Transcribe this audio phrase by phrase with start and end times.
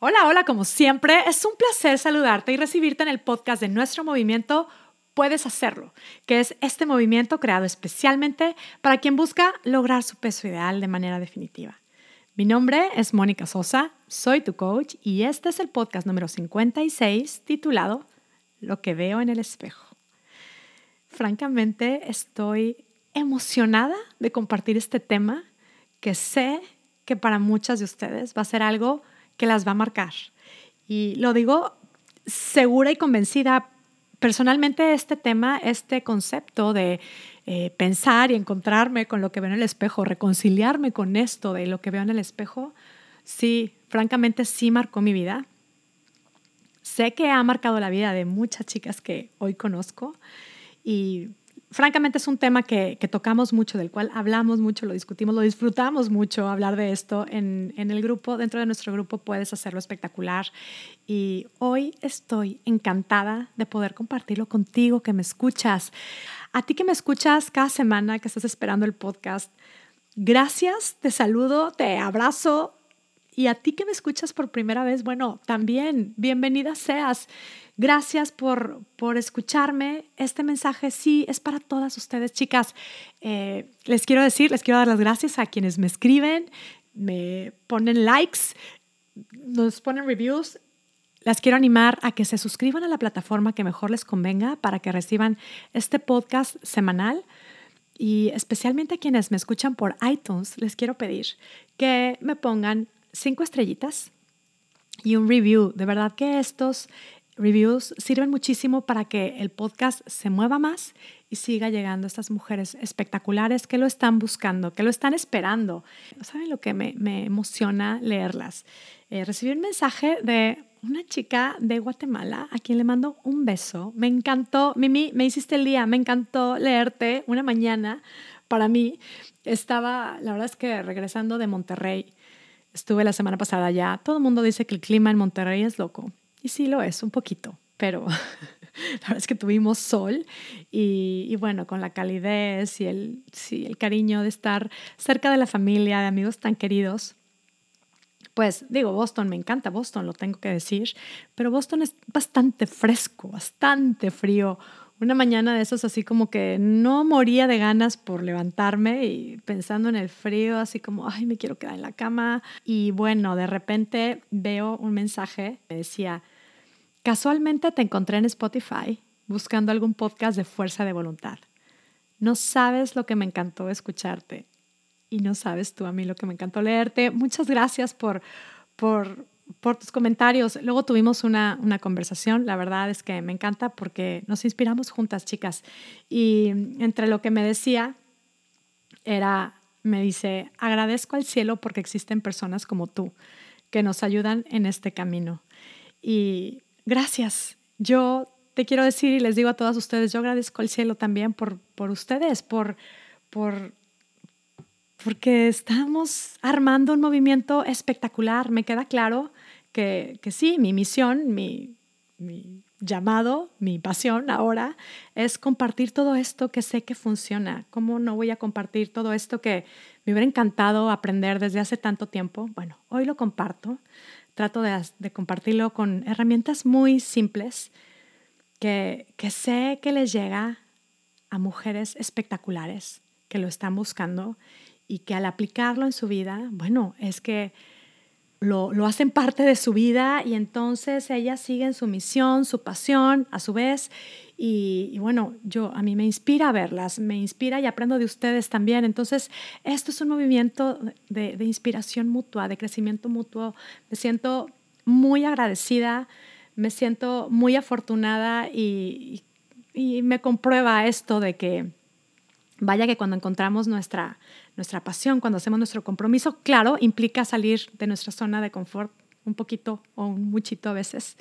[0.00, 4.04] Hola, hola, como siempre, es un placer saludarte y recibirte en el podcast de nuestro
[4.04, 4.68] movimiento
[5.12, 5.92] Puedes Hacerlo,
[6.24, 11.18] que es este movimiento creado especialmente para quien busca lograr su peso ideal de manera
[11.18, 11.80] definitiva.
[12.36, 17.42] Mi nombre es Mónica Sosa, soy tu coach y este es el podcast número 56
[17.44, 18.06] titulado
[18.60, 19.96] Lo que veo en el espejo.
[21.08, 25.42] Francamente, estoy emocionada de compartir este tema
[25.98, 26.60] que sé
[27.04, 29.02] que para muchas de ustedes va a ser algo
[29.38, 30.12] que las va a marcar.
[30.86, 31.78] Y lo digo
[32.26, 33.70] segura y convencida.
[34.18, 37.00] Personalmente este tema, este concepto de
[37.46, 41.66] eh, pensar y encontrarme con lo que veo en el espejo, reconciliarme con esto de
[41.66, 42.74] lo que veo en el espejo,
[43.24, 45.46] sí, francamente sí marcó mi vida.
[46.82, 50.16] Sé que ha marcado la vida de muchas chicas que hoy conozco
[50.82, 51.28] y
[51.70, 56.10] francamente es un tema que, tocamos mucho, del cual hablamos mucho, lo discutimos, lo disfrutamos
[56.10, 58.36] mucho hablar de esto en, en, el grupo.
[58.36, 60.46] Dentro de nuestro grupo puedes hacerlo espectacular.
[61.06, 65.92] Y hoy estoy encantada de poder compartirlo contigo, que me escuchas.
[66.52, 69.52] A ti que me escuchas cada semana, que estás esperando el podcast,
[70.16, 72.74] gracias, te saludo, te abrazo.
[73.36, 77.28] Y a ti que me escuchas por primera vez, bueno, también bienvenida seas.
[77.80, 80.04] Gracias por, por escucharme.
[80.16, 82.74] Este mensaje sí es para todas ustedes, chicas.
[83.20, 86.50] Eh, les quiero decir, les quiero dar las gracias a quienes me escriben,
[86.92, 88.40] me ponen likes,
[89.32, 90.58] nos ponen reviews.
[91.20, 94.80] Las quiero animar a que se suscriban a la plataforma que mejor les convenga para
[94.80, 95.38] que reciban
[95.72, 97.24] este podcast semanal.
[97.96, 101.26] Y especialmente a quienes me escuchan por iTunes, les quiero pedir
[101.76, 104.10] que me pongan cinco estrellitas
[105.04, 105.72] y un review.
[105.76, 106.88] De verdad que estos
[107.38, 110.94] reviews sirven muchísimo para que el podcast se mueva más
[111.30, 115.84] y siga llegando a estas mujeres espectaculares que lo están buscando, que lo están esperando.
[116.20, 116.94] ¿Saben lo que me,
[117.24, 118.64] emociona leerlas?
[119.10, 123.92] Eh, recibí un mensaje de una chica de Guatemala a quien le mando un beso.
[123.96, 128.02] Me encantó, Mimi, me hiciste el día, me encantó leerte una mañana.
[128.48, 128.98] Para mí,
[129.44, 132.12] estaba, la verdad es que regresando de Monterrey,
[132.72, 134.00] estuve la semana pasada allá.
[134.02, 136.12] Todo el mundo dice que el clima en Monterrey es loco.
[136.42, 140.26] Y sí lo es, un poquito, pero la verdad es que tuvimos sol
[140.70, 145.46] y, bueno, con la calidez y el, sí, el cariño de estar cerca de la
[145.46, 147.16] familia, de amigos tan queridos.
[148.34, 150.94] Pues digo, Boston, me encanta Boston, lo tengo que decir,
[151.34, 154.60] pero Boston es bastante fresco, bastante frío.
[155.00, 159.88] Una mañana de esos así como que no moría de ganas por levantarme y pensando
[159.88, 162.42] en el frío, así como, ay, me quiero quedar en la cama.
[162.64, 166.22] Y bueno, de repente veo un mensaje, me decía,
[167.08, 171.38] Casualmente te encontré en Spotify buscando algún podcast de fuerza de voluntad.
[172.18, 174.46] No sabes lo que me encantó escucharte
[175.08, 177.10] y no sabes tú a mí lo que me encantó leerte.
[177.10, 178.20] Muchas gracias por,
[178.76, 179.24] por,
[179.60, 180.58] por tus comentarios.
[180.62, 185.24] Luego tuvimos una, una, conversación, la verdad es que me encanta porque nos inspiramos juntas,
[185.24, 185.64] chicas.
[186.08, 186.48] Y
[186.78, 187.96] entre lo que me decía
[189.04, 193.12] era, me dice, agradezco al cielo porque existen personas como tú
[193.70, 195.42] que nos ayudan en este camino.
[196.00, 197.58] Y gracias.
[197.78, 201.32] Yo te quiero decir y les digo a todas ustedes, yo agradezco al cielo también
[201.32, 202.76] por, por ustedes, por,
[203.30, 203.72] por,
[205.02, 208.50] porque estamos armando un movimiento espectacular.
[208.50, 209.32] Me queda claro
[209.72, 211.76] que, que sí, mi misión, mi,
[212.80, 214.76] llamado, mi pasión ahora
[215.14, 217.64] es compartir todo esto que sé que funciona.
[217.70, 219.64] ¿Cómo no voy a compartir todo esto que
[220.04, 222.48] me hubiera encantado aprender desde hace tanto tiempo?
[222.54, 223.78] Bueno, hoy lo comparto
[224.34, 227.72] trato de, compartirlo con herramientas muy simples
[228.60, 230.58] que, que sé que les llega
[231.28, 234.38] a mujeres espectaculares que lo están buscando
[234.88, 237.52] y que al aplicarlo en su vida, bueno, es que
[238.40, 243.26] lo, lo, hacen parte de su vida y entonces ellas siguen su misión, su pasión
[243.30, 243.90] a su vez
[244.40, 248.84] y, bueno, yo a mí me inspira verlas, me inspira y aprendo de ustedes también.
[248.84, 249.32] Entonces,
[249.64, 250.78] esto es un movimiento
[251.08, 253.56] de, de inspiración mutua, de crecimiento mutuo.
[253.90, 254.48] Me siento
[254.84, 256.06] muy agradecida,
[256.54, 259.24] me siento muy afortunada y,
[259.74, 261.72] y me comprueba esto de que,
[262.60, 264.18] vaya que cuando encontramos nuestra,
[264.56, 268.92] nuestra pasión, cuando hacemos nuestro compromiso, claro, implica salir de nuestra zona de confort
[269.24, 271.16] un poquito o un muchito a veces,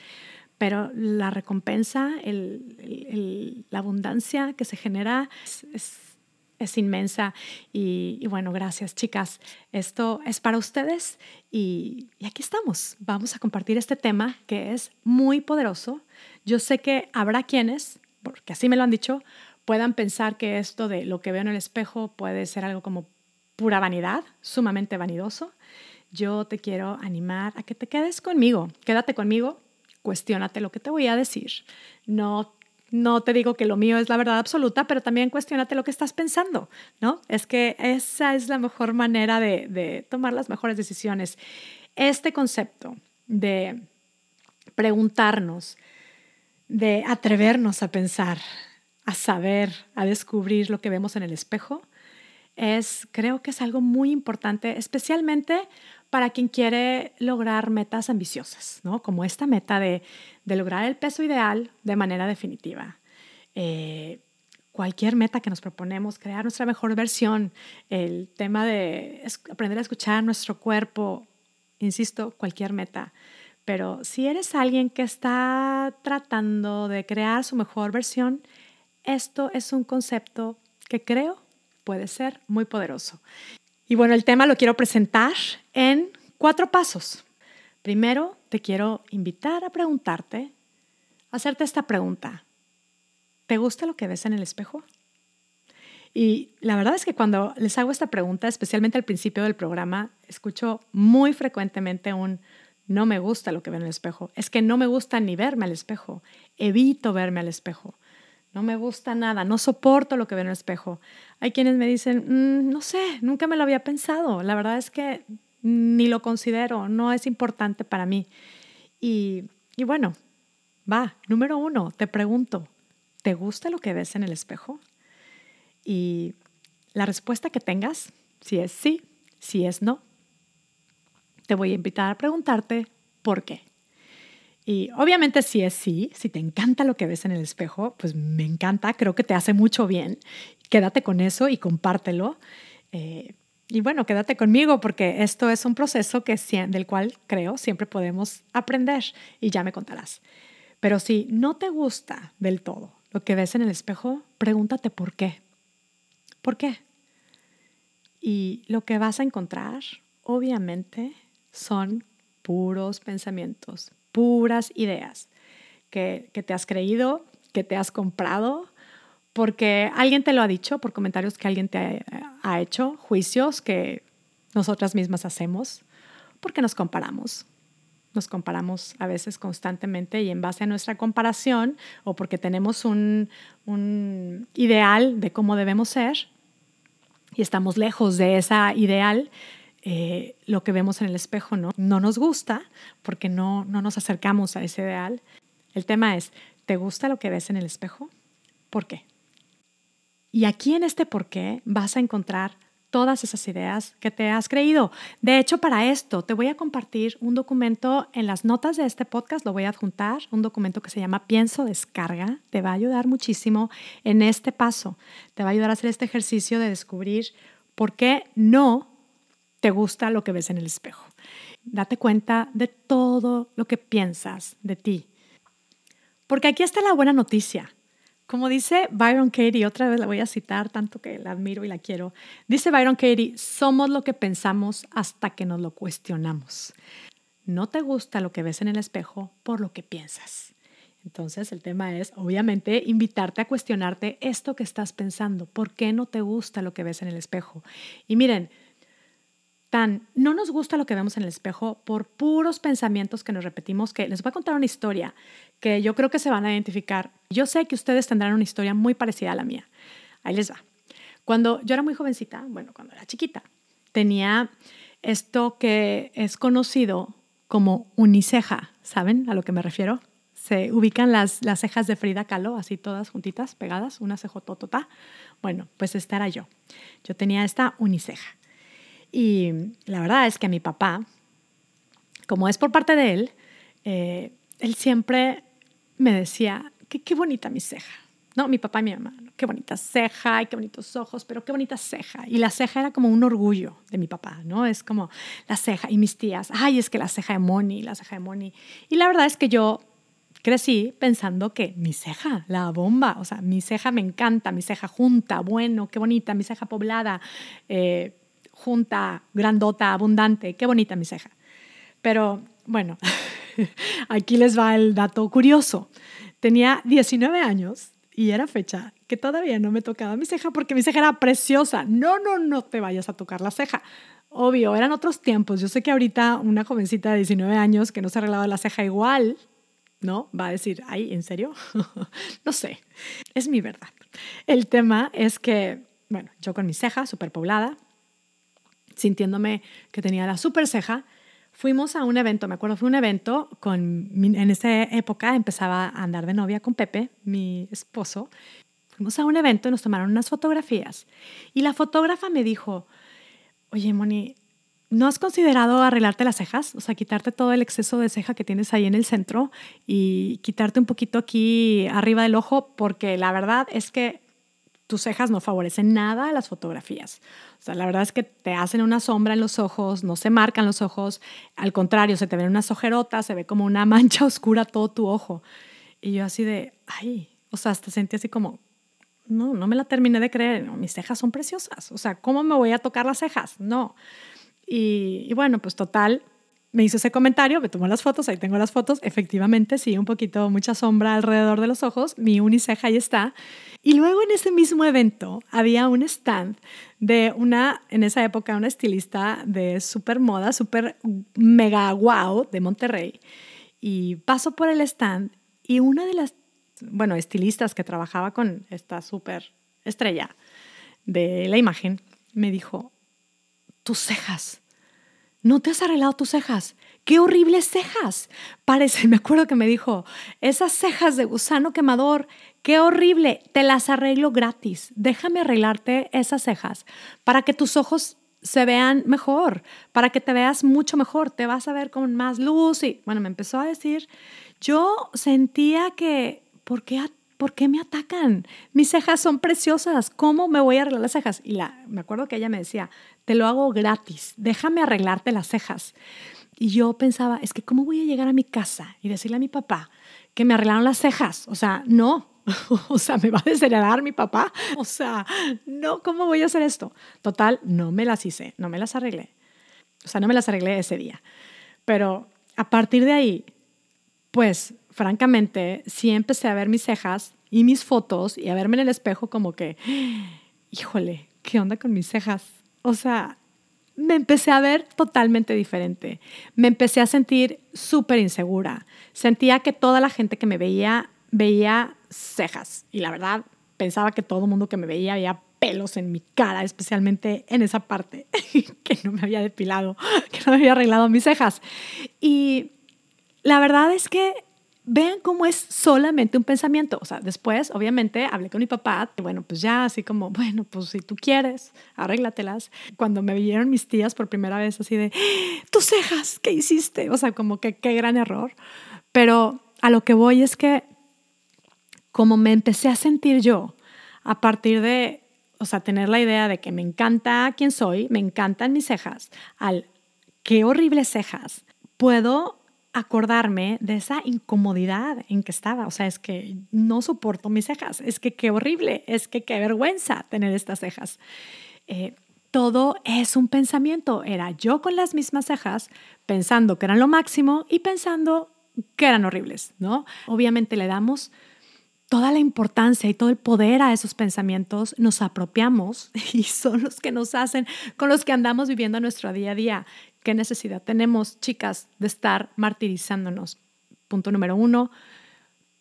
[0.58, 5.30] pero la recompensa, la abundancia que se genera
[5.74, 7.36] es, inmensa.
[7.72, 9.40] Y, bueno, gracias chicas.
[9.72, 11.20] Esto es para ustedes
[11.52, 12.96] y, y, aquí estamos.
[13.00, 16.02] Vamos a compartir este tema que es muy poderoso.
[16.44, 19.22] Yo sé que habrá quienes, porque así me lo han dicho,
[19.68, 23.10] puedan pensar que esto de lo que veo en el espejo puede ser algo como
[23.58, 25.52] pura vanidad, sumamente vanidoso.
[26.10, 28.70] yo te quiero animar a que te quedes conmigo.
[28.86, 29.60] Quédate conmigo,
[30.04, 31.52] cuestiónate lo que te voy a decir.
[32.06, 32.56] No
[32.92, 35.92] no te digo que lo mío es la verdad absoluta, pero también cuestionate lo que
[35.92, 36.70] estás pensando,
[37.02, 37.20] ¿no?
[37.28, 41.38] Es que esa es la mejor manera de, de tomar las mejores decisiones.
[41.98, 43.82] Este concepto de
[44.76, 45.78] preguntarnos,
[46.70, 48.38] de atrevernos a pensar,
[49.08, 51.82] a saber, a descubrir lo que vemos en el espejo,
[52.58, 55.62] es, creo que es algo muy importante, especialmente
[56.10, 59.02] para quien quiere lograr metas ambiciosas, ¿no?
[59.02, 60.04] Como esta meta de,
[60.46, 62.98] lograr el peso ideal de manera definitiva.
[63.56, 64.20] Eh,
[64.74, 67.54] cualquier meta que nos proponemos, crear nuestra mejor versión,
[67.90, 71.26] el tema de aprender a escuchar nuestro cuerpo,
[71.80, 73.14] insisto, cualquier meta.
[73.64, 78.42] Pero si eres alguien que está tratando de crear su mejor versión,
[79.08, 81.42] esto es un concepto que creo
[81.84, 83.20] puede ser muy poderoso.
[83.88, 85.34] Y bueno, el tema lo quiero presentar
[85.74, 87.24] en cuatro pasos.
[87.82, 90.52] Primero, te quiero invitar a preguntarte,
[91.32, 92.44] hacerte esta pregunta.
[93.46, 94.84] ¿Te gusta lo que ves en el espejo?
[96.14, 100.12] Y la verdad es que cuando les hago esta pregunta, especialmente al principio del programa,
[100.28, 102.42] escucho muy frecuentemente un
[102.88, 104.32] no me gusta lo que veo en el espejo.
[104.36, 106.24] Es que no me gusta ni verme al espejo.
[106.58, 107.96] Evito verme al espejo
[108.58, 111.00] no me gusta nada, no soporto lo que veo en el espejo.
[111.40, 114.90] Hay quienes me dicen, mm, no sé, nunca me lo había pensado, la verdad es
[114.90, 115.24] que
[115.62, 118.26] ni lo considero, no es importante para mí.
[119.00, 119.44] Y,
[119.76, 120.14] y bueno,
[120.92, 122.68] va, número uno, te pregunto,
[123.22, 124.80] ¿te gusta lo que ves en el espejo?
[125.86, 126.34] Y
[126.94, 128.12] la respuesta que tengas,
[128.42, 129.04] si es sí,
[129.38, 130.02] si es no,
[131.46, 132.88] te voy a invitar a preguntarte
[133.22, 133.67] por qué.
[134.70, 138.16] Y obviamente si es sí, si te encanta lo que ves en el espejo, pues
[138.16, 140.20] me encanta, creo que te hace mucho bien.
[140.70, 142.38] Quédate con eso y compártelo.
[142.92, 143.36] Eh,
[143.70, 146.36] y bueno, quédate conmigo porque esto es un proceso que,
[146.68, 149.06] del cual creo siempre podemos aprender
[149.40, 150.22] y ya me contarás.
[150.82, 155.14] Pero si no te gusta del todo lo que ves en el espejo, pregúntate por
[155.14, 155.42] qué.
[156.42, 156.82] ¿Por qué?
[158.20, 159.82] Y lo que vas a encontrar,
[160.24, 161.14] obviamente,
[161.54, 162.04] son
[162.42, 165.30] puros pensamientos, puras ideas
[165.92, 167.24] que, te has creído,
[167.54, 168.66] que te has comprado,
[169.32, 172.04] porque alguien te lo ha dicho, por comentarios que alguien te
[172.42, 174.02] ha, hecho, juicios que
[174.56, 175.84] nosotras mismas hacemos,
[176.40, 177.46] porque nos comparamos.
[178.16, 183.30] Nos comparamos a veces constantemente y en base a nuestra comparación o porque tenemos un,
[183.68, 186.18] un ideal de cómo debemos ser
[187.36, 189.30] y estamos lejos de esa ideal,
[189.90, 192.64] eh, lo que vemos en el espejo no, no nos gusta
[193.04, 195.22] porque no, no nos acercamos a ese ideal.
[195.74, 196.34] El tema es,
[196.66, 198.10] ¿te gusta lo que ves en el espejo?
[198.70, 199.06] ¿Por qué?
[200.30, 202.58] Y aquí en este por qué vas a encontrar
[202.90, 204.92] todas esas ideas que te has creído.
[205.22, 209.06] De hecho, para esto te voy a compartir un documento en las notas de este
[209.06, 212.42] podcast, lo voy a adjuntar, un documento que se llama Pienso Descarga.
[212.50, 213.72] Te va a ayudar muchísimo
[214.04, 214.98] en este paso.
[215.34, 217.28] Te va a ayudar a hacer este ejercicio de descubrir
[217.74, 218.97] por qué no
[219.68, 221.06] te gusta lo que ves en el espejo.
[221.66, 225.08] Date cuenta de todo lo que piensas de ti.
[226.26, 227.76] Porque aquí está la buena noticia.
[228.28, 231.68] Como dice Byron Katie, otra vez la voy a citar, tanto que la admiro y
[231.68, 232.14] la quiero.
[232.48, 236.74] Dice Byron Katie, somos lo que pensamos hasta que nos lo cuestionamos.
[237.44, 240.54] No te gusta lo que ves en el espejo por lo que piensas.
[241.04, 245.46] Entonces el tema es, obviamente, invitarte a cuestionarte esto que estás pensando.
[245.46, 247.66] ¿Por qué no te gusta lo que ves en el espejo?
[248.08, 248.50] Y miren,
[249.70, 253.44] tan no nos gusta lo que vemos en el espejo por puros pensamientos que nos
[253.44, 255.14] repetimos, que les voy a contar una historia
[255.60, 257.12] que yo creo que se van a identificar.
[257.30, 259.68] Yo sé que ustedes tendrán una historia muy parecida a la mía.
[260.24, 260.64] Ahí les va.
[261.26, 263.44] Cuando yo era muy jovencita, bueno, cuando era chiquita,
[263.92, 264.50] tenía
[265.02, 267.14] esto que es conocido
[267.48, 270.00] como uniceja, ¿saben a lo que me refiero?
[270.34, 274.88] Se ubican las, las cejas de Frida Kahlo, así todas juntitas, pegadas, una cejototota.
[275.42, 276.48] Bueno, pues esta era yo.
[277.04, 278.37] Yo tenía esta uniceja.
[279.12, 279.52] Y
[279.86, 281.06] la verdad es que mi papá,
[282.28, 283.32] como es por parte de él,
[283.84, 285.44] eh, él siempre
[285.98, 287.94] me decía, qué, qué bonita mi ceja.
[288.36, 291.52] No, mi papá y mi mamá, qué bonita ceja y qué bonitos ojos, pero qué
[291.52, 292.24] bonita ceja.
[292.28, 294.68] Y la ceja era como un orgullo de mi papá, ¿no?
[294.68, 295.10] Es como
[295.48, 295.90] la ceja.
[295.90, 298.54] Y mis tías, ay, es que la ceja de Moni, la ceja de Moni.
[298.90, 299.80] Y la verdad es que yo
[300.44, 304.88] crecí pensando que mi ceja, la bomba, o sea, mi ceja me encanta, mi ceja
[304.88, 307.20] junta, bueno, qué bonita, mi ceja poblada.
[307.68, 308.16] Eh,
[308.58, 310.56] junta, grandota, abundante.
[310.56, 311.30] Qué bonita mi ceja.
[312.02, 312.98] Pero bueno,
[314.10, 315.90] aquí les va el dato curioso.
[316.40, 320.82] Tenía 19 años y era fecha que todavía no me tocaba mi ceja porque mi
[320.82, 321.86] ceja era preciosa.
[321.86, 323.84] No, no, no te vayas a tocar la ceja.
[324.30, 325.62] Obvio, eran otros tiempos.
[325.62, 328.58] Yo sé que ahorita una jovencita de 19 años que no se ha arreglado la
[328.58, 329.38] ceja igual,
[330.02, 330.30] ¿no?
[330.38, 331.54] Va a decir, ay, ¿en serio?
[332.46, 332.80] no sé,
[333.34, 333.90] es mi verdad.
[334.46, 337.78] El tema es que, bueno, yo con mi ceja súper poblada,
[338.98, 339.62] sintiéndome
[339.92, 341.06] que tenía la súper ceja,
[341.52, 346.04] fuimos a un evento, me acuerdo, fue un evento con, en esa época empezaba a
[346.04, 348.30] andar de novia con Pepe, mi esposo.
[348.90, 351.08] Fuimos a un evento y nos tomaron unas fotografías.
[351.54, 352.88] Y la fotógrafa me dijo,
[353.72, 354.36] oye, Moni,
[354.90, 356.76] ¿no has considerado arreglarte las cejas?
[356.76, 359.52] O sea, quitarte todo el exceso de ceja que tienes ahí en el centro
[359.86, 364.22] y quitarte un poquito aquí arriba del ojo, porque la verdad es que
[364.88, 367.22] tus cejas no favorecen nada a las fotografías.
[367.60, 370.30] O sea, la verdad es que te hacen una sombra en los ojos, no se
[370.30, 371.22] marcan los ojos,
[371.56, 375.08] al contrario, se te ven unas ojerotas, se ve como una mancha oscura todo tu
[375.08, 375.44] ojo.
[376.00, 378.60] Y yo así de, ay, o sea, hasta sentí así como,
[379.26, 382.56] no, no me la terminé de creer, mis cejas son preciosas, o sea, ¿cómo me
[382.56, 383.60] voy a tocar las cejas?
[383.60, 383.96] No.
[384.70, 386.24] Y, bueno, pues total,
[386.78, 390.06] me hizo ese comentario, me tomó las fotos, ahí tengo las fotos, efectivamente, sí, un
[390.06, 393.34] poquito, mucha sombra alrededor de los ojos, mi uniceja ahí está.
[393.82, 396.58] Y luego en ese mismo evento había un stand
[397.00, 401.00] de una, en esa época, una estilista de súper moda, súper
[401.34, 403.22] mega wow de Monterrey.
[403.82, 405.32] Y paso por el stand
[405.64, 406.36] y una de las
[406.82, 409.52] bueno, estilistas que trabajaba con esta súper
[409.84, 410.36] estrella
[411.06, 412.02] de la imagen,
[412.34, 412.92] me dijo,
[413.82, 414.62] tus cejas,
[415.48, 416.76] no te has arreglado tus cejas,
[417.06, 418.30] qué horribles cejas.
[418.66, 420.06] Parece, me acuerdo que me dijo,
[420.42, 422.28] esas cejas de gusano quemador,
[422.62, 426.86] qué horrible, te las arreglo gratis, déjame arreglarte esas cejas
[427.24, 431.68] para que tus ojos se vean mejor, para que te veas mucho mejor, te vas
[431.68, 434.08] a ver con más luz y bueno, me empezó a decir,
[434.62, 437.00] yo sentía que ¿por qué,
[437.38, 438.46] ¿por qué me atacan?
[438.74, 441.42] Mis cejas son preciosas, ¿cómo me voy a arreglar las cejas?
[441.44, 442.90] Y la, me acuerdo que ella me decía,
[443.26, 445.94] te lo hago gratis, déjame arreglarte las cejas.
[446.60, 449.40] Y yo pensaba, es que ¿cómo voy a llegar a mi casa y decirle a
[449.40, 449.92] mi papá
[450.34, 451.48] que me arreglaron las cejas?
[451.48, 452.28] O sea, no,
[452.90, 454.52] o sea, ¿me va a desheredar mi papá?
[454.78, 455.26] O sea,
[455.66, 456.94] no, ¿cómo voy a hacer esto?
[457.22, 459.36] Total, no me las hice, no me las arreglé.
[460.04, 461.22] O sea, no me las arreglé ese día.
[461.86, 463.46] Pero a partir de ahí,
[464.32, 468.82] pues francamente, sí empecé a ver mis cejas y mis fotos y a verme en
[468.82, 469.78] el espejo como que,
[470.72, 472.44] híjole, ¿qué onda con mis cejas?
[472.82, 473.38] O sea,
[473.96, 476.20] me empecé a ver totalmente diferente.
[476.56, 478.88] Me empecé a sentir súper insegura.
[479.14, 482.88] Sentía que toda la gente que me veía veía cejas.
[482.92, 483.46] Y la verdad,
[483.78, 487.62] pensaba que todo el mundo que me veía veía pelos en mi cara, especialmente en
[487.62, 488.26] esa parte
[488.84, 489.96] que no me había depilado,
[490.32, 491.62] que no me había arreglado mis cejas.
[492.20, 492.72] Y
[493.44, 494.47] la verdad es que
[494.88, 496.98] vean cómo es solamente un pensamiento.
[497.02, 500.90] O sea, después, obviamente, hablé con mi papá, bueno, pues ya, así como, bueno, pues
[500.90, 502.72] si tú quieres, arréglatelas.
[502.96, 505.12] Cuando me vieron mis tías por primera vez, así de,
[505.70, 507.12] tus cejas, ¿qué hiciste?
[507.12, 508.54] O sea, como que qué gran error.
[509.12, 510.84] Pero a lo que voy es que,
[512.12, 513.76] como me empecé a sentir yo,
[514.24, 515.22] a partir de,
[515.60, 519.32] o sea, tener la idea de que me encanta quién soy, me encantan mis cejas,
[519.58, 519.90] al
[520.44, 521.66] qué horribles cejas,
[521.98, 522.58] puedo
[523.00, 525.88] acordarme de esa incomodidad en que estaba.
[525.88, 529.60] O sea, es que no soporto mis cejas, es que qué horrible, es que qué
[529.60, 531.20] vergüenza tener estas cejas.
[531.88, 532.16] Eh,
[532.52, 534.24] todo es un pensamiento.
[534.24, 535.90] Era yo con las mismas cejas,
[536.26, 538.52] pensando que eran lo máximo y pensando
[538.96, 540.06] que eran horribles, ¿no?
[540.28, 541.32] Obviamente le damos
[542.10, 547.00] toda la importancia y todo el poder a esos pensamientos, nos apropiamos y son los
[547.00, 549.86] que nos hacen, con los que andamos viviendo nuestro día a día.
[550.24, 553.60] ¿Qué necesidad tenemos, chicas, de estar martirizándonos?
[554.08, 554.92] Punto número uno,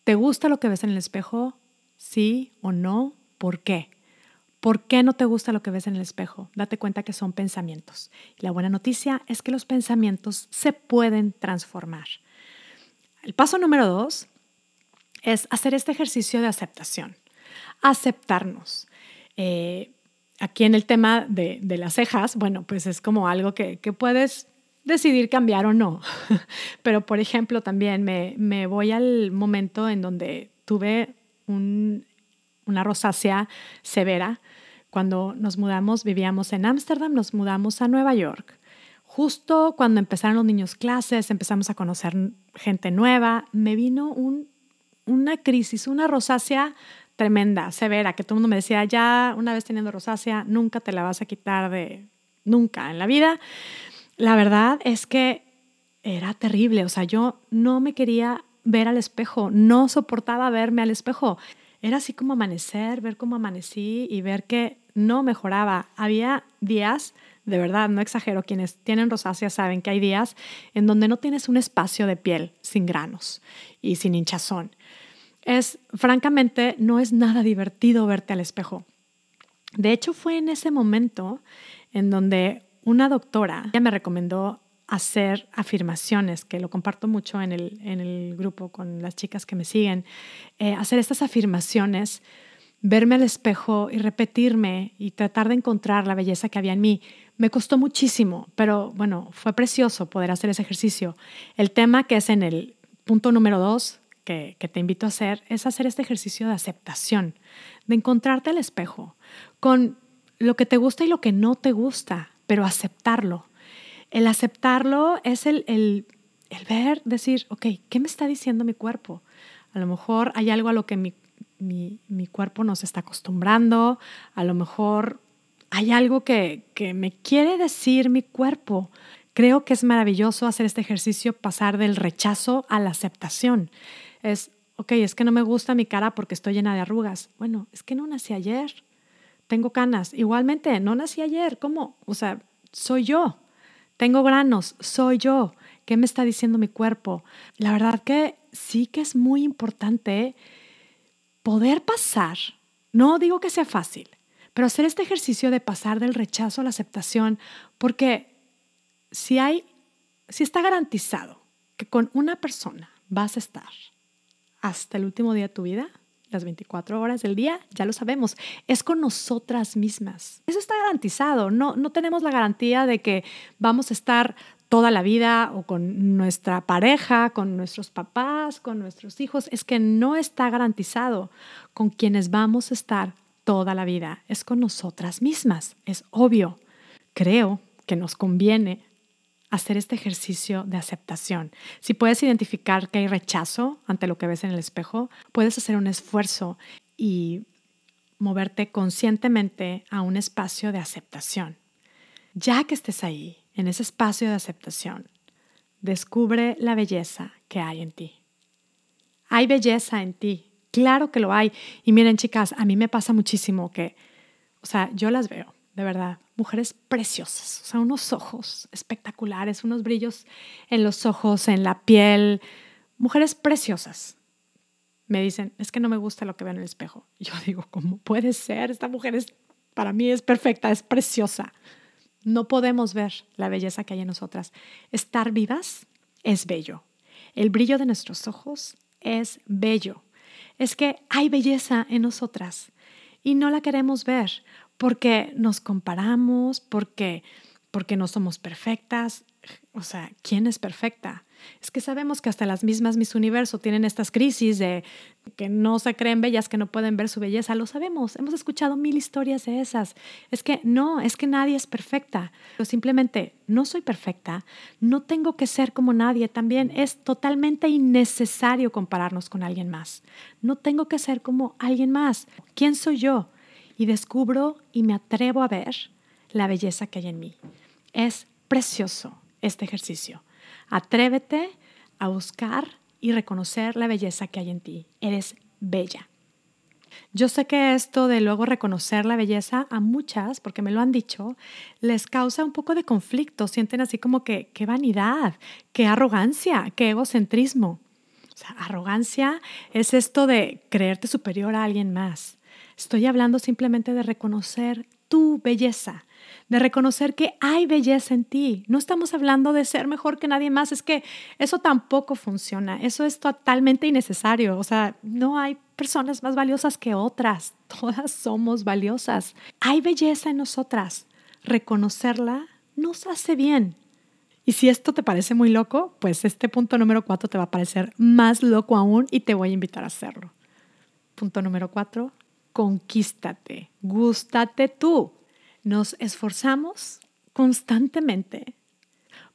[0.03, 1.57] ¿te gusta lo que ves en el espejo?
[1.97, 3.13] ¿Sí o no?
[3.37, 3.89] ¿Por qué?
[4.59, 6.49] ¿Por qué no te gusta lo que ves en el espejo?
[6.55, 8.11] Date cuenta que son pensamientos.
[8.37, 12.07] Y la buena noticia es que los pensamientos se pueden transformar.
[13.21, 14.27] El paso número dos
[15.21, 17.17] es hacer este ejercicio de aceptación.
[17.81, 18.87] Aceptarnos.
[19.35, 19.93] Eh,
[20.39, 24.47] aquí en el tema de, las cejas, bueno, pues es como algo que, puedes
[24.83, 26.01] decidir cambiar o no.
[26.83, 31.15] Pero, por ejemplo, también me, voy al momento en donde tuve
[31.47, 33.49] una rosácea
[33.81, 34.39] severa.
[34.89, 38.57] Cuando nos mudamos, vivíamos en Ámsterdam, nos mudamos a Nueva York.
[39.03, 42.15] Justo cuando empezaron los niños clases, empezamos a conocer
[42.55, 44.13] gente nueva, me vino
[45.05, 46.75] una crisis, una rosácea
[47.17, 50.93] tremenda, severa, que todo el mundo me decía, ya una vez teniendo rosácea, nunca te
[50.93, 52.05] la vas a quitar de,
[52.45, 53.39] nunca en la vida.
[54.15, 55.43] La verdad es que
[56.03, 60.91] era terrible, o sea, yo no me quería ver al espejo, no soportaba verme al
[60.91, 61.37] espejo.
[61.81, 65.89] era así como amanecer, ver cómo amanecí y ver que no mejoraba.
[65.95, 67.13] Había días,
[67.45, 70.35] de verdad, no exagero, quienes tienen rosácea saben que hay días
[70.73, 73.41] en donde no tienes un espacio de piel sin granos
[73.81, 74.71] y sin hinchazón.
[75.47, 78.83] Es, francamente, no es nada divertido verte al espejo.
[79.77, 81.41] De hecho, fue en ese momento
[81.93, 88.01] en donde una doctora me recomendó hacer afirmaciones, que lo comparto mucho en el, en
[88.01, 90.03] el grupo con las chicas que me siguen,
[90.59, 92.21] eh, hacer estas afirmaciones,
[92.81, 97.01] verme al espejo y repetirme y tratar de encontrar la belleza que había en mí.
[97.37, 101.15] Me costó muchísimo, pero bueno, fue precioso poder hacer ese ejercicio.
[101.55, 102.75] El tema que es en el
[103.05, 107.35] punto número dos, que, te invito a hacer, es hacer este ejercicio de aceptación,
[107.85, 109.15] de encontrarte al espejo
[109.59, 109.97] con
[110.37, 113.47] lo que te gusta y lo que no te gusta, pero aceptarlo
[114.11, 116.05] el aceptarlo es el, el,
[116.69, 119.21] ver, decir, ok, ¿qué me está diciendo mi cuerpo?
[119.73, 121.13] A lo mejor hay algo a lo que mi,
[121.59, 123.99] mi, mi cuerpo nos está acostumbrando,
[124.33, 125.21] a lo mejor
[125.69, 128.89] hay algo que, que me quiere decir mi cuerpo.
[129.33, 133.69] Creo que es maravilloso hacer este ejercicio, pasar del rechazo a la aceptación.
[134.31, 137.29] Es, ok, es que no me gusta mi cara porque estoy llena de arrugas.
[137.37, 138.83] Bueno, es que no nací ayer.
[139.47, 140.13] Tengo canas.
[140.13, 141.57] Igualmente, no nací ayer.
[141.59, 141.97] ¿Cómo?
[142.05, 142.41] O sea,
[142.71, 143.37] soy yo.
[143.95, 145.53] Tengo granos, soy yo.
[145.85, 147.23] ¿Qué me está diciendo mi cuerpo?
[147.57, 150.35] La verdad que sí que es muy importante
[151.41, 152.37] poder pasar,
[152.91, 154.09] no digo que sea fácil,
[154.53, 157.39] pero hacer este ejercicio de pasar del rechazo a la aceptación,
[157.77, 158.35] porque
[159.11, 159.63] si hay,
[160.27, 161.41] si está garantizado
[161.77, 163.69] que con una persona vas a estar
[164.67, 165.87] hasta el último día de tu vida,
[166.29, 168.35] las 24 horas del día, ya lo sabemos,
[168.67, 170.41] es con nosotras mismas.
[170.45, 173.23] Eso está garantizado, no, no tenemos la garantía de que
[173.59, 174.35] vamos a estar
[174.69, 179.79] toda la vida o con nuestra pareja, con nuestros papás, con nuestros hijos, es que
[179.79, 181.29] no está garantizado
[181.73, 183.13] con quienes vamos a estar
[183.45, 186.59] toda la vida, es con nosotras mismas, es obvio.
[187.13, 188.83] Creo que nos conviene
[189.49, 191.51] hacer este ejercicio de aceptación.
[191.79, 195.75] Si puedes identificar que hay rechazo ante lo que ves en el espejo, puedes hacer
[195.77, 196.57] un esfuerzo
[196.97, 197.45] y
[198.17, 201.57] moverte conscientemente a un espacio de aceptación.
[202.33, 205.09] Ya que estés ahí, en ese espacio de aceptación,
[205.81, 208.21] descubre la belleza que hay en ti.
[209.29, 211.51] Hay belleza en ti, claro que lo hay.
[211.83, 213.95] Y miren chicas, a mí me pasa muchísimo que,
[214.61, 219.83] o sea, yo las veo de verdad, mujeres preciosas, o sea, unos ojos espectaculares, unos
[219.83, 220.25] brillos
[220.69, 222.41] en los ojos, en la piel,
[222.97, 224.17] mujeres preciosas.
[225.07, 227.07] Me dicen, es que no me gusta lo que veo en el espejo.
[227.19, 228.71] Yo digo, ¿cómo puede ser?
[228.71, 229.33] Esta mujer es,
[229.73, 231.53] para mí es perfecta, es preciosa.
[232.23, 234.53] No podemos ver la belleza que hay en nosotras.
[234.91, 235.87] Estar vivas
[236.23, 236.83] es bello.
[237.33, 240.03] El brillo de nuestros ojos es bello.
[240.57, 242.71] Es que hay belleza en nosotras
[243.23, 244.43] y no la queremos ver
[244.77, 247.23] porque nos comparamos, porque,
[247.71, 249.25] porque no somos perfectas.
[249.73, 251.23] O sea, ¿quién es perfecta?
[251.61, 254.83] Es que sabemos que hasta las mismas Miss Universo tienen estas crisis de
[255.35, 257.55] que no se creen bellas, que no pueden ver su belleza.
[257.55, 259.95] Lo sabemos, hemos escuchado mil historias de esas.
[260.31, 262.31] Es que no, es que nadie es perfecta.
[262.57, 264.45] Pero simplemente no soy perfecta,
[264.79, 266.27] no tengo que ser como nadie.
[266.27, 270.03] También es totalmente innecesario compararnos con alguien más.
[270.41, 272.27] No tengo que ser como alguien más.
[272.55, 273.29] ¿Quién soy yo?
[273.77, 275.91] Y descubro y me atrevo a ver
[276.31, 277.35] la belleza que hay en mí.
[277.93, 280.23] Es precioso este ejercicio.
[280.69, 281.51] Atrévete
[281.99, 282.67] a buscar
[282.99, 284.85] y reconocer la belleza que hay en ti.
[285.01, 286.09] Eres bella.
[287.13, 290.91] Yo sé que esto de luego reconocer la belleza a muchas, porque me lo han
[290.91, 291.37] dicho,
[291.79, 293.47] les causa un poco de conflicto.
[293.47, 295.35] Sienten así como que qué vanidad,
[295.73, 297.79] qué arrogancia, qué egocentrismo.
[298.57, 299.41] Arrogancia
[299.73, 302.36] es esto de creerte superior a alguien más.
[302.77, 306.05] Estoy hablando simplemente de reconocer tu belleza,
[306.47, 308.63] de reconocer que hay belleza en ti.
[308.67, 311.03] No estamos hablando de ser mejor que nadie más, es que
[311.39, 314.59] eso tampoco funciona, eso es totalmente innecesario.
[314.59, 319.35] O sea, no hay personas más valiosas que otras, todas somos valiosas.
[319.59, 321.07] Hay belleza en nosotras,
[321.43, 322.45] reconocerla
[322.77, 323.75] nos hace bien.
[324.45, 327.51] Y si esto te parece muy loco, pues este punto número cuatro te va a
[327.51, 330.31] parecer más loco aún y te voy a invitar a hacerlo.
[331.15, 332.13] Punto número cuatro,
[332.57, 335.13] conquístate, gústate tú.
[335.63, 336.99] Nos esforzamos
[337.31, 338.55] constantemente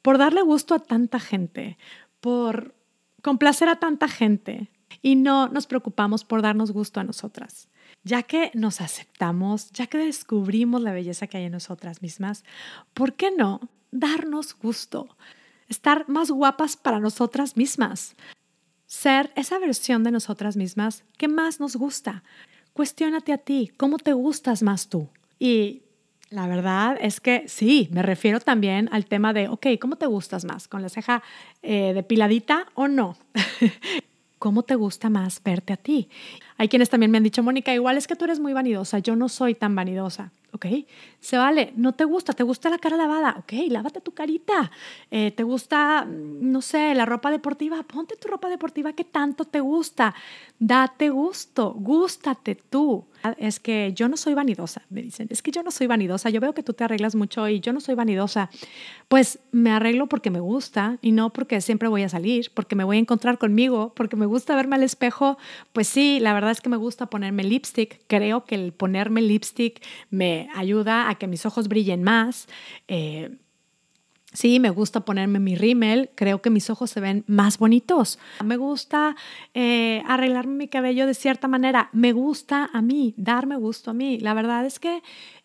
[0.03, 1.79] por darle gusto a tanta gente,
[2.21, 2.75] por
[3.23, 7.69] complacer a tanta gente y no nos preocupamos por darnos gusto a nosotras.
[8.03, 12.43] Ya que nos aceptamos, ya que descubrimos la belleza que hay en nosotras mismas,
[12.93, 13.61] ¿por qué no
[13.93, 15.17] darnos gusto?
[15.69, 18.17] Estar más guapas para nosotras mismas.
[18.89, 22.25] ser esa versión de nosotras mismas que más nos gusta.
[22.73, 25.09] Cuestiónate a ti, ¿cómo te gustas más tú?
[25.39, 25.83] Y
[26.31, 30.47] la verdad es que sí, me refiero también al tema de, ok, ¿cómo te gustas
[30.47, 30.69] más?
[30.69, 31.23] ¿Con la ceja
[31.63, 33.19] eh, depiladita o no?
[34.39, 36.09] ¿Cómo te gusta más verte a ti?
[36.63, 39.17] Hay quienes también me han dicho, Mónica, igual es que tú eres muy vanidosa, yo
[39.17, 40.31] no soy tan vanidosa.
[40.53, 40.67] ¿ok?
[41.21, 44.71] Se vale, no te gusta, te gusta la cara lavada, ok, lávate tu carita.
[45.11, 49.61] Eh, te gusta, no sé, la ropa deportiva, ponte tu ropa deportiva que tanto te
[49.61, 50.15] gusta.
[50.59, 53.05] Date gusto, gústate tú.
[53.39, 56.41] Es que yo no soy vanidosa, me dicen, es que yo no soy vanidosa, yo
[56.41, 58.51] veo que tú te arreglas mucho y yo no soy vanidosa.
[59.07, 62.83] Pues me arreglo porque me gusta y no porque siempre voy a salir, porque me
[62.83, 65.39] voy a encontrar conmigo, porque me gusta verme al espejo.
[65.73, 69.83] Pues sí, la verdad es que me gusta ponerme lipstick, creo que el ponerme lipstick
[70.11, 72.49] me ayuda a que mis ojos brillen más.
[72.89, 73.37] Eh,
[74.33, 78.19] sí, me gusta ponerme mi rímel, creo que mis ojos se ven más bonitos.
[78.45, 79.17] Me gusta
[79.55, 84.19] eh, arreglarme mi cabello de cierta manera, me gusta a mí, darme gusto a mí.
[84.19, 85.03] La verdad es que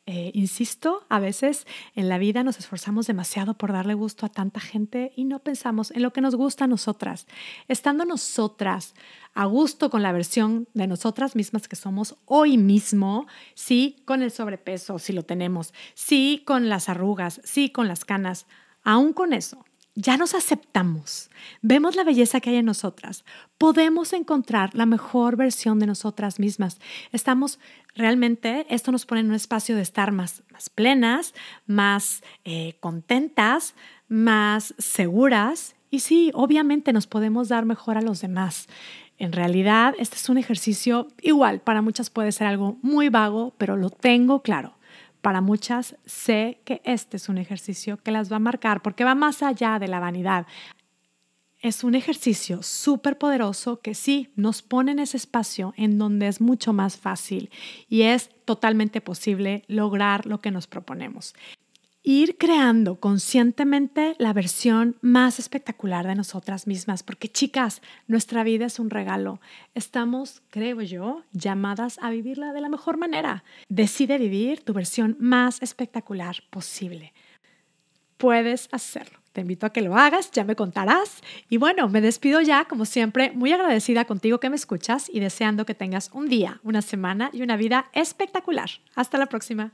[0.10, 4.62] eh, insisto, a veces en la vida nos esforzamos demasiado por darle gusto a tanta
[4.62, 7.28] gente y no pensamos en lo que nos gusta a nosotras.
[7.68, 8.96] Estando nosotras
[9.34, 14.32] a gusto con la versión de nosotras mismas que somos hoy mismo, sí con el
[14.32, 18.48] sobrepeso, si lo tenemos, sí con las arrugas, sí con las canas,
[18.86, 19.66] aún con eso,
[19.98, 21.32] ya nos aceptamos,
[21.64, 23.26] vemos la belleza que hay en nosotras,
[23.58, 26.80] podemos encontrar la mejor versión de nosotras mismas.
[27.12, 27.58] Estamos
[27.96, 30.44] realmente, esto nos pone en un espacio de estar más,
[30.76, 31.34] plenas,
[31.66, 33.74] más eh, contentas,
[34.08, 38.68] más seguras y sí, obviamente nos podemos dar mejor a los demás.
[39.18, 43.76] En realidad, este es un ejercicio igual, para muchas puede ser algo muy vago, pero
[43.76, 44.77] lo tengo claro.
[45.28, 49.14] Para muchas sé que este es un ejercicio que las va a marcar porque va
[49.14, 50.48] más allá de la vanidad.
[51.60, 56.40] Es un ejercicio súper poderoso que sí nos pone en ese espacio en donde es
[56.40, 57.50] mucho más fácil
[57.90, 61.34] y es totalmente posible lograr lo que nos proponemos
[62.08, 68.80] ir creando conscientemente la versión más espectacular de nosotras mismas, porque chicas, nuestra vida es
[68.80, 69.42] un regalo.
[69.76, 73.44] Estamos, creo yo, llamadas a vivirla de la mejor manera.
[73.68, 77.12] Decide vivir tu versión más espectacular posible.
[78.16, 79.20] Puedes hacerlo.
[79.34, 81.22] Te invito a que lo hagas, ya me contarás.
[81.50, 85.66] Y bueno, me despido ya, como siempre, muy agradecida contigo que me escuchas y deseando
[85.66, 88.70] que tengas un día, una semana y una vida espectacular.
[88.96, 89.74] Hasta la próxima.